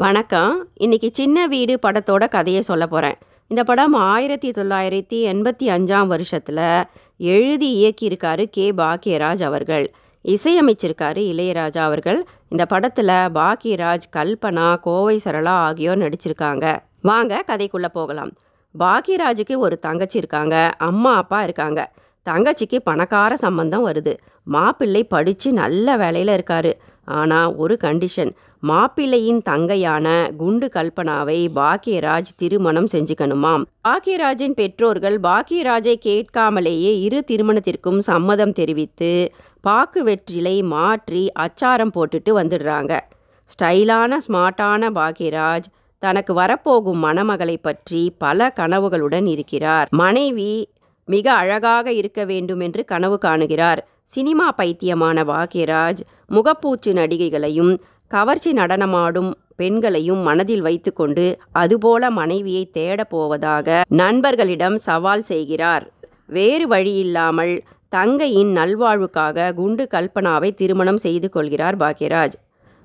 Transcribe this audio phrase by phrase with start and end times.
[0.00, 0.68] வணக்கம்.
[0.74, 3.16] இன்னைக்கு சின்ன வீடு படத்தோட கதையை சொல்ல போகிறேன்
[3.48, 6.84] இந்த படம் ஆயிரத்தி தொள்ளாயிரத்தி எண்பத்தி அஞ்சாம் வருஷத்தில்
[7.18, 8.70] எழுதி இயக்கியிருக்காரு கே.
[8.70, 9.92] பாக்கியராஜ் அவர்கள்.
[10.24, 12.26] இசையமைச்சிருக்காரு இளையராஜா அவர்கள்.
[12.48, 16.78] இந்த படத்தில் பாக்கியராஜ் கல்பனா கோவை சரளா ஆகியோர் நடிச்சிருக்காங்க.
[17.02, 18.32] வாங்க கதைக்குள்ளே போகலாம்.
[18.78, 20.74] பாக்கியராஜுக்கு ஒரு தங்கச்சி இருக்காங்க.
[20.78, 21.92] அம்மா அப்பா இருக்காங்க.
[22.30, 24.16] தங்கச்சிக்கு பணக்கார சம்பந்தம் வருது.
[24.44, 26.72] மாப்பிள்ளை படித்து நல்ல வேலையில் இருக்காரு.
[27.04, 28.32] ஆனால் ஒரு கண்டிஷன்
[28.62, 30.06] மாப்பிள்ளையின் தங்கையான
[30.36, 33.64] குண்டு கல்பனாவை பாக்கியராஜ் திருமணம் செஞ்சுக்கணுமாம்.
[33.88, 39.12] பாக்கியராஜின் பெற்றோர்கள் பாக்கியராஜை கேட்காமலேயே இரு திருமணத்திற்கும் சம்மதம் தெரிவித்து
[39.60, 43.00] பாக்கு வெற்றிலை மாற்றி அச்சாரம் போட்டுட்டு வந்துடுறாங்க.
[43.50, 49.88] ஸ்டைலான ஸ்மார்ட்டான பாக்கியராஜ் தனக்கு வரப்போகும் மணமகளை பற்றி பல கனவுகளுடன் இருக்கிறார்.
[49.92, 50.68] மனைவி
[51.04, 53.80] மிக அழகாக இருக்க வேண்டும் என்று கனவு காணுகிறார்.
[54.04, 57.72] சினிமா பைத்தியமான பாக்யராஜ் முகப்பூச்சு நடிகைகளையும்
[58.10, 65.84] கவர்ச்சி நடனமாடும் பெண்களையும் மனதில் வைத்துக்கொண்டு அதுபோல மனைவியை தேடப் போவதாக நண்பர்களிடம் சவால் செய்கிறார்.
[66.26, 67.54] வேறு வழியில்லாமல்
[67.88, 72.36] தங்கையின் நல்வாழ்வுக்காக குண்டு கல்பனாவை திருமணம் செய்து கொள்கிறார் பாக்யராஜ்.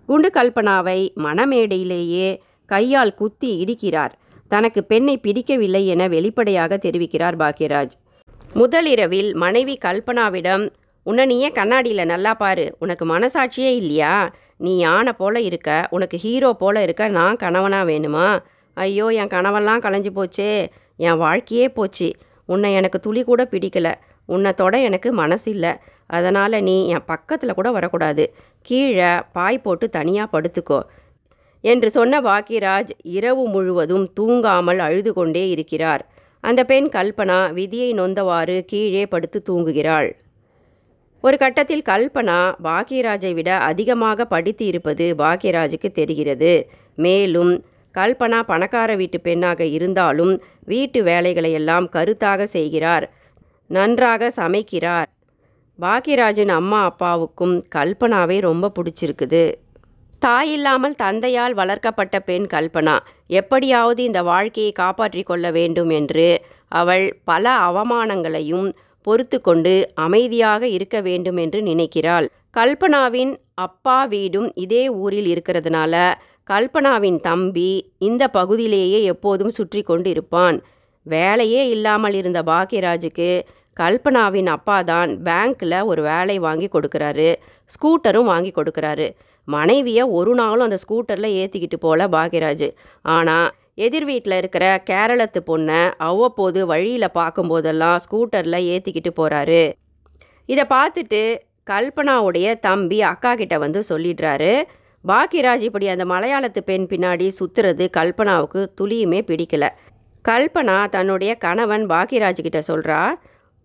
[0.06, 4.14] குண்டு கல்பனாவை மணமேடையிலேயே கையால் குத்தி இடிக்கிறார்.
[4.48, 7.94] தனக்கு பெண்ணை பிடிக்கவில்லை என வெளிப்படையாக தெரிவிக்கிறார் பாக்யராஜ்.
[8.54, 10.64] முதலிரவில் மனைவி கல்பனாவிடம்
[11.04, 12.76] உன்னை நீயே கண்ணாடியில் நல்லா பாரு?
[12.80, 14.34] உனக்கு மனசாட்சியே இல்லையா?
[14.58, 15.88] நீ யானை போல இருக்க.
[15.90, 17.08] உனக்கு ஹீரோ போல இருக்க.
[17.08, 18.44] நான் கணவனாக வேணுமா?
[18.74, 20.68] ஐயோ என் கணவன்லாம் கலைஞ்சு போச்சே.
[20.98, 22.12] என் வாழ்க்கையே போச்சு.
[22.46, 23.94] உன்னை எனக்கு துளி கூட பிடிக்கல.
[24.26, 25.70] உன்னை தொட எனக்கு மனசு இல்லை.
[26.08, 28.36] அதனால் நீ என் பக்கத்தில் கூட வரக்கூடாது.
[28.62, 30.82] கீழே பாய் போட்டு தனியாக படுத்துக்கோ.
[31.62, 36.12] என்று சொன்ன பாக்கியராஜ் இரவு முழுவதும் தூங்காமல் அழுது கொண்டே இருக்கிறார்.
[36.40, 40.10] அந்த பெண் கல்பனா விதியை நொந்தவாறு கீழே படுத்து தூங்குகிறாள்.
[41.24, 46.70] ஒரு கட்டத்தில் கல்பனா பாக்யராஜை விட அதிகமாக படித்து இருப்பது பாக்யராஜுக்கு தெரிகிறது.
[46.96, 47.64] மேலும்
[47.96, 50.34] கல்பனா பணக்கார வீட்டு பெண்ணாக இருந்தாலும்
[50.66, 53.06] வீட்டு வேலைகளையெல்லாம் கருத்தாக செய்கிறார்.
[53.68, 55.08] நன்றாக சமைக்கிறார்.
[55.80, 59.44] பாக்யராஜின் அம்மா அப்பாவுக்கும் கல்பனாவை ரொம்ப பிடிச்சிருக்குது.
[60.26, 66.28] தாயில்லாமல் தந்தையால் வளர்க்கப்பட்ட பெண் கல்பனா எப்படியாவது இந்த வாழ்க்கையை காப்பாற்றிக் கொள்ள வேண்டும் என்று
[66.68, 68.68] அவள் பல அவமானங்களையும்
[69.08, 69.74] பொறுத்து கொண்டு
[70.06, 72.28] அமைதியாக இருக்க வேண்டும் என்று நினைக்கிறாள்.
[72.58, 73.34] கல்பனாவின்
[73.66, 75.96] அப்பா வீடும் இதே ஊரில் இருக்கிறதுனால
[76.50, 77.72] கல்பனாவின் தம்பி
[78.08, 80.58] இந்த பகுதியிலேயே எப்போதும் சுற்றி கொண்டு இருப்பான்
[81.06, 83.30] வேலையே இல்லாமல் இருந்த பாக்யராஜுக்கு
[83.78, 87.30] கல்பனாவின் அப்பா தான் பேங்க்கில் ஒரு வேலை வாங்கி கொடுக்குறாரு.
[87.74, 89.08] ஸ்கூட்டரும் வாங்கி கொடுக்குறாரு.
[89.48, 92.68] மனைவியை ஒரு நாளும் அந்த ஸ்கூட்டரில் ஏற்றிக்கிட்டு போல பாக்யராஜ்.
[93.16, 99.74] ஆனால் எதிர் வீட்டில் இருக்கிற கேரளத்து பொண்ணை அவ்வப்போது வழியில் பார்க்கும்போதெல்லாம் ஸ்கூட்டரில் ஏற்றிக்கிட்டு போகிறாரு
[100.46, 101.22] இதை பார்த்துட்டு
[101.72, 104.64] கல்பனாவுடைய தம்பி அக்கா கிட்ட வந்து சொல்லிடுறாரு.
[105.08, 109.70] பாக்கியராஜ் இப்படி அந்த மலையாளத்து பெண் பின்னாடி சுற்றுறது கல்பனாவுக்கு துளியுமே பிடிக்கல.
[110.30, 113.14] கல்பனா தன்னுடைய கணவன் பாக்யராஜ் கிட்ட சொல்கிறா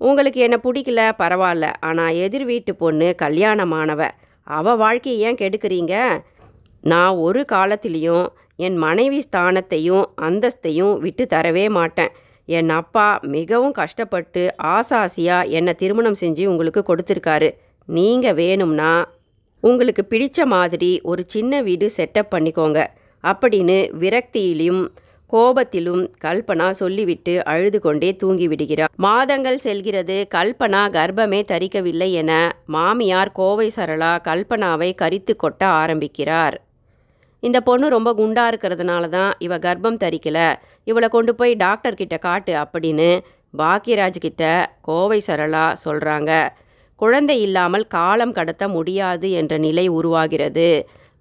[0.01, 1.01] உங்களுக்கு என்ன பிடிக்கல?
[1.19, 1.73] பரவாயில்ல.
[1.81, 4.09] ஆனால் எதிர் வீட்டு பொண்ணு கல்யாணமானவ.
[4.43, 5.95] அவள் வாழ்க்கையை ஏன் கெடுக்கிறீங்க?
[6.81, 8.27] நான் ஒரு காலத்திலையும்
[8.59, 12.13] என் மனைவி ஸ்தானத்தையும் அந்தஸ்தையும் விட்டு தரவே மாட்டேன்.
[12.45, 17.51] என் அப்பா மிகவும் கஷ்டப்பட்டு ஆசாசியாக என்னை திருமணம் செஞ்சு உங்களுக்கு கொடுத்துருக்காரு.
[17.89, 18.93] நீங்கள் வேணும்னா
[19.61, 22.87] உங்களுக்கு பிடிச்ச மாதிரி ஒரு சின்ன வீடு செட்டப் பண்ணிக்கோங்க.
[23.25, 24.83] அப்படின்னு விரக்தியிலும்
[25.33, 30.17] கோபத்திலும் கல்பனா சொல்லிவிட்டு அழுது கொண்டே தூங்கிவிடுகிறார் மாதங்கள் செல்கிறது.
[30.35, 32.33] கல்பனா கர்ப்பமே தரிக்கவில்லை என
[32.67, 36.57] மாமியார் கோவை சரளா கல்பனாவை கரித்து கொட்ட ஆரம்பிக்கிறார்.
[37.43, 40.39] இந்த பொண்ணு ரொம்ப குண்டாக இருக்கிறதுனால தான் இவ கர்ப்பம் தரிக்கல.
[40.85, 43.11] இவளை கொண்டு போய் டாக்டர்கிட்ட காட்டு அப்படின்னு
[43.55, 44.45] பாக்கியராஜ்கிட்ட
[44.81, 46.33] கோவை சரளா சொல்கிறாங்க
[47.01, 50.71] குழந்தை இல்லாமல் காலம் கடத்த முடியாது என்ற நிலை உருவாகிறது.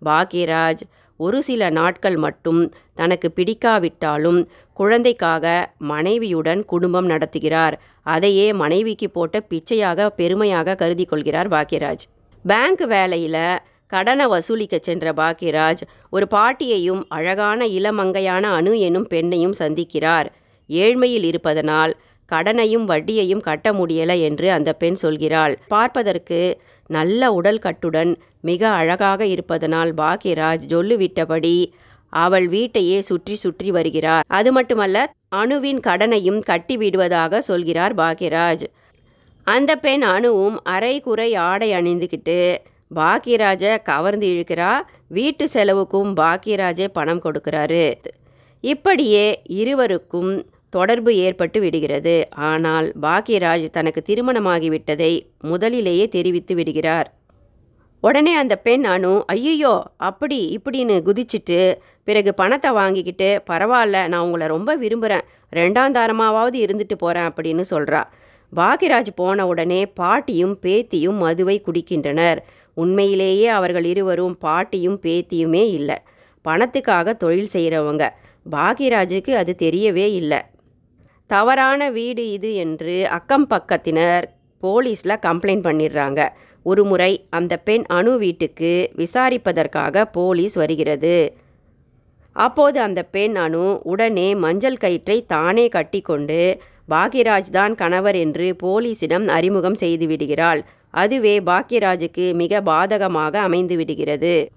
[0.05, 0.83] பாக்கியராஜ்
[1.19, 2.59] ஒரு சில நாட்கள் மட்டும்
[2.93, 4.39] தனக்கு பிடிக்காவிட்டாலும்
[4.73, 5.45] குழந்தைக்காக
[5.91, 7.75] மனைவியுடன் குடும்பம் நடத்துகிறார்.
[8.05, 12.03] அதையே மனைவிக்கு போட்ட பிச்சையாக பெருமையாக கருதி கொள்கிறார் பாக்கியராஜ்.
[12.45, 13.41] பேங்க் வேலையில்
[13.91, 20.27] கடனை வசூலிக்க சென்ற பாக்யராஜ் ஒரு பாட்டியையும் அழகான இளமங்கையான அணு எனும் பெண்ணையும் சந்திக்கிறார்.
[20.69, 21.93] ஏழ்மையில் இருப்பதனால்
[22.29, 25.53] கடனையும் வட்டியையும் கட்ட முடியல என்று அந்த பெண் சொல்கிறாள்.
[25.67, 26.39] பார்ப்பதற்கு
[26.89, 28.11] நல்ல உடல் கட்டுடன்
[28.41, 31.57] மிக அழகாக இருப்பதனால் பாக்யராஜ் ஜொல்லுவிட்டபடி
[32.13, 34.25] அவள் வீட்டையே சுற்றி சுற்றி வருகிறார்.
[34.27, 34.97] அது மட்டுமல்ல
[35.35, 38.65] அணுவின் கடனையும் கட்டி விடுவதாக சொல்கிறார் பாக்யராஜ்
[39.47, 42.39] அந்த பெண் அணுவும் அரை குறை ஆடை அணிந்துக்கிட்டு
[42.95, 44.71] பாக்யராஜை கவர்ந்து இழுக்கிறா.
[45.07, 47.93] வீட்டு செலவுக்கும் பாக்கியராஜே பணம் கொடுக்கிறாரு.
[48.61, 50.31] இப்படியே இருவருக்கும்
[50.69, 52.15] தொடர்பு ஏற்பட்டு விடுகிறது.
[52.31, 57.11] ஆனால் பாக்கியராஜ் தனக்கு திருமணமாகிவிட்டதை முதலிலேயே தெரிவித்து விடுகிறார்.
[58.03, 64.75] உடனே அந்த பெண் அணு ஐயையோ அப்படி இப்படின்னு குதிச்சிட்டு பிறகு பணத்தை வாங்கிக்கிட்டு பரவாயில்ல நான் உங்களை ரொம்ப
[64.75, 65.25] விரும்புகிறேன்
[65.55, 68.01] ரெண்டாம் தாரமாவது இருந்துட்டு போகிறேன் அப்படின்னு சொல்கிறா
[68.53, 72.39] பாக்கியராஜ் போன உடனே பாட்டியும் பேத்தியும் மதுவை குடிக்கின்றனர்.
[72.83, 75.97] உண்மையிலேயே அவர்கள் இருவரும் பாட்டியும் பேத்தியுமே இல்லை.
[76.45, 78.03] பணத்துக்காக தொழில் செய்கிறவங்க
[78.45, 80.41] பாக்யராஜுக்கு அது தெரியவே இல்லை.
[81.29, 84.25] தவறான வீடு இது என்று அக்கம் பக்கத்தினர்
[84.63, 86.21] போலீஸில் கம்ப்ளைண்ட் பண்ணிடுறாங்க
[86.65, 91.17] ஒரு முறை அந்த பெண் அணு வீட்டுக்கு விசாரிப்பதற்காக போலீஸ் வருகிறது.
[92.35, 96.41] அப்போது அந்த பெண் அணு உடனே மஞ்சள் கயிற்றை தானே கட்டிக்கொண்டு
[96.89, 100.61] பாக்யராஜ் தான் கணவர் என்று போலீசிடம் அறிமுகம் செய்து விடுகிறாள்.
[100.93, 104.49] அதுவே பாக்யராஜுக்கு மிக பாதகமாக அமைந்து விடுகிறது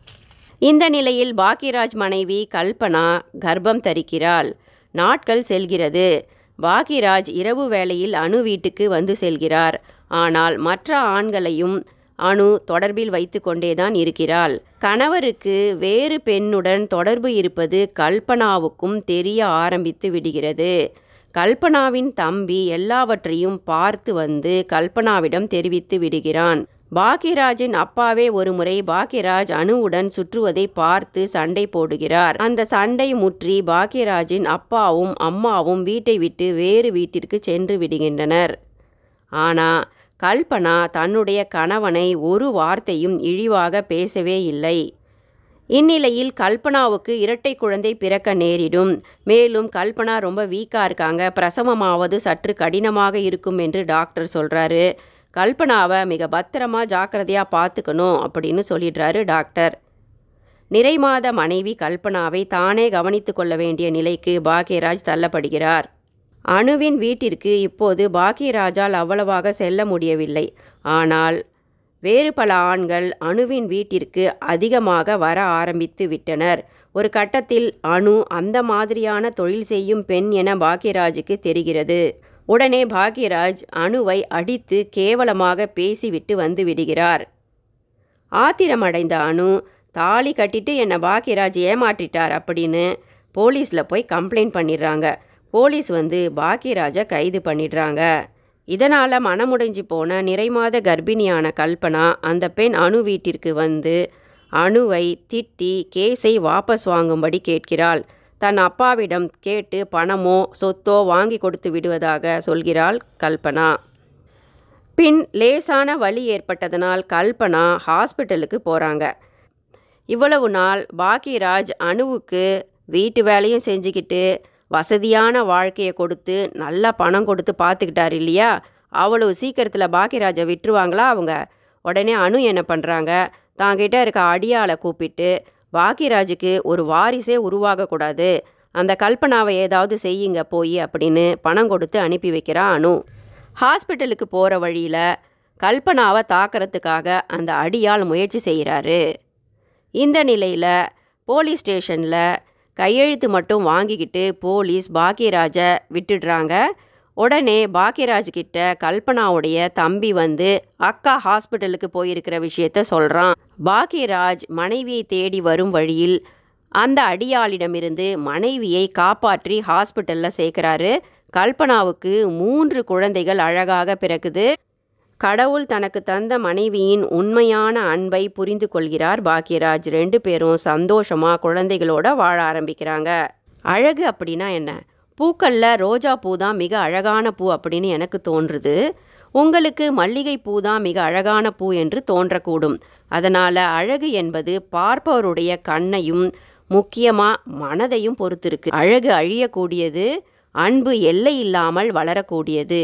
[0.59, 4.53] இந்த நிலையில் பாக்யராஜ் மனைவி கல்பனா கர்ப்பம் தரிக்கிறாள்.
[4.94, 6.27] நாட்கள் செல்கிறது.
[6.62, 9.75] பாக்யராஜ் இரவு வேளையில் அணு வீட்டுக்கு வந்து செல்கிறார்.
[10.09, 11.85] ஆனால் மற்ற ஆண்களையும்
[12.17, 14.62] அணு தொடர்பில் வைத்து கொண்டேதான் இருக்கிறாள்.
[14.79, 20.94] கணவருக்கு வேறு பெண்ணுடன் தொடர்பு இருப்பது கல்பனாவுக்கும் தெரிய ஆரம்பித்து விடுகிறது.
[21.35, 26.69] கல்பனாவின் தம்பி எல்லாவற்றையும் பார்த்து வந்து கல்பனாவிடம் தெரிவித்து விடுகிறான்.
[26.94, 32.37] பாக்யராஜின் அப்பாவே ஒருமுறை பாக்யராஜ் அணுவுடன் சுற்றுவதை பார்த்து சண்டை போடுகிறார்.
[32.37, 38.55] அந்த சண்டை முற்றி பாக்யராஜின் அப்பாவும் அம்மாவும் வீட்டை விட்டு வேறு வீட்டிற்கு சென்று விடுகின்றனர்.
[39.32, 39.71] ஆனா
[40.21, 44.79] கல்பனா தன்னுடைய கணவனை ஒரு வார்த்தையும் இழிவாக பேசவே இல்லை.
[45.78, 49.02] இந்நிலையில் கல்பனாவுக்கு இரட்டை குழந்தை பிறக்க நேரிடும்.
[49.25, 51.32] மேலும் கல்பனா ரொம்ப வீக்காக இருக்காங்க.
[51.38, 54.84] பிரசவமாவது சற்று கடினமாக இருக்கும் என்று டாக்டர் சொல்கிறாரு
[55.37, 59.75] கல்பனாவை மிக பத்திரமா ஜாக்கிரதையாக பார்த்துக்கணும் அப்படின்னு சொல்லிடுறாரு டாக்டர்.
[60.70, 65.87] நிறைமாத மனைவி கல்பனாவை தானே கவனித்து கொள்ள வேண்டிய நிலைக்கு பாக்யராஜ் தள்ளப்படுகிறார்.
[66.44, 70.46] அணுவின் வீட்டிற்கு இப்போது பாக்யராஜால் அவ்வளவாக செல்ல முடியவில்லை.
[70.82, 71.38] ஆனால்
[72.00, 76.61] வேறு பல ஆண்கள் அணுவின் வீட்டிற்கு அதிகமாக வர ஆரம்பித்து விட்டனர்.
[76.93, 82.00] ஒரு கட்டத்தில் அணு அந்த மாதிரியான தொழில் செய்யும் பெண் என பாக்யராஜுக்கு தெரிகிறது.
[82.47, 87.25] உடனே பாக்யராஜ் அணுவை அடித்து கேவலமாக பேசிவிட்டு வந்து விடுகிறார்.
[88.32, 89.50] ஆத்திரமடைந்த அணு
[89.93, 92.85] தாலி கட்டிட்டு என்னை பாக்யராஜ் ஏமாற்றிட்டார் அப்படின்னு
[93.35, 95.17] போலீஸில் போய் கம்ப்ளைண்ட் பண்ணிடுறாங்க.
[95.50, 98.03] போலீஸ் வந்து பாக்யராஜை கைது பண்ணிடுறாங்க.
[98.69, 103.95] இதனால் மனமுடைஞ்சு போன நிறைமாத கர்ப்பிணியான கல்பனா அந்த பெண் அணு வீட்டிற்கு வந்து
[104.53, 108.03] அணுவை திட்டி கேஸை வாபஸ் வாங்கும்படி கேட்கிறாள்.
[108.41, 113.71] தன் அப்பாவிடம் கேட்டு பணமோ சொத்தோ வாங்கி கொடுத்து விடுவதாக சொல்கிறாள் கல்பனா.
[114.99, 119.05] பின் லேசான வலி ஏற்பட்டதனால் கல்பனா ஹாஸ்பிட்டலுக்கு போகிறாங்க
[120.09, 122.45] இவ்வளவு நாள் பாக்கியராஜ் அணுவுக்கு
[122.87, 124.23] வீட்டு வேலையும் செஞ்சுக்கிட்டு
[124.70, 128.50] வசதியான வாழ்க்கையை கொடுத்து நல்லா பணம் கொடுத்து பார்த்துக்கிட்டார் இல்லையா?
[128.93, 131.32] அவ்வளவு சீக்கிரத்தில் பாக்கியராஜை விட்டுருவாங்களா அவங்க?
[131.84, 133.11] உடனே அணு என்ன பண்ணுறாங்க
[133.56, 135.31] தாங்கிட்ட இருக்க அடியாளை கூப்பிட்டு
[135.72, 138.31] பாக்கியராஜுக்கு ஒரு வாரிசே உருவாகக்கூடாது
[138.75, 142.93] அந்த கல்பனாவை ஏதாவது செய்யுங்க போய் அப்படின்னு பணம் கொடுத்து அனுப்பி வைக்கிறான் அணு
[143.61, 145.02] ஹாஸ்பிட்டலுக்கு போகிற வழியில்
[145.61, 149.00] கல்பனாவை தாக்கிறதுக்காக அந்த அடியால் முயற்சி செய்கிறாரு
[149.94, 150.72] இந்த நிலையில்
[151.28, 152.22] போலீஸ் ஸ்டேஷனில்
[152.81, 156.55] கையெழுத்து மட்டும் வாங்கிக்கிட்டு போலீஸ் பாக்கியராஜை விட்டுடுறாங்க.
[157.17, 160.50] உடனே பாக்கியராஜ் கிட்ட கல்பனாவுடைய தம்பி வந்து
[160.88, 163.35] அக்கா ஹாஸ்பிட்டலுக்கு போயிருக்கிற விஷயத்த சொல்கிறான்
[163.65, 166.17] பாக்கியராஜ் மனைவியை தேடி வரும் வழியில்
[166.73, 170.93] அந்த அடியாளிடமிருந்து மனைவியை காப்பாற்றி ஹாஸ்பிட்டலில் சேர்க்குறாரு.
[171.37, 174.46] கல்பனாவுக்கு மூன்று குழந்தைகள் அழகாக பிறக்குது.
[175.20, 179.89] கடவுள் தனக்கு தந்த மனைவியின் உண்மையான அன்பை புரிந்து கொள்கிறார் பாக்யராஜ்.
[179.96, 183.08] ரெண்டு பேரும் சந்தோஷமாக குழந்தைகளோட வாழ ஆரம்பிக்கிறாங்க.
[183.65, 184.70] அழகு அப்படின்னா என்ன?
[185.19, 188.74] பூக்களில் ரோஜா பூ தான் மிக அழகான பூ அப்படின்னு எனக்கு தோன்றுது.
[189.34, 192.77] உங்களுக்கு மல்லிகை பூ தான் மிக அழகான பூ என்று தோன்றக்கூடும்.
[193.10, 196.24] அதனால் அழகு என்பது பார்ப்பவருடைய கண்ணையும்
[196.70, 198.69] முக்கியமாக மனதையும் பொறுத்திருக்கு.
[198.81, 200.06] அழகு அழியக்கூடியது
[200.55, 202.79] அன்பு எல்லை இல்லாமல் வளரக்கூடியது.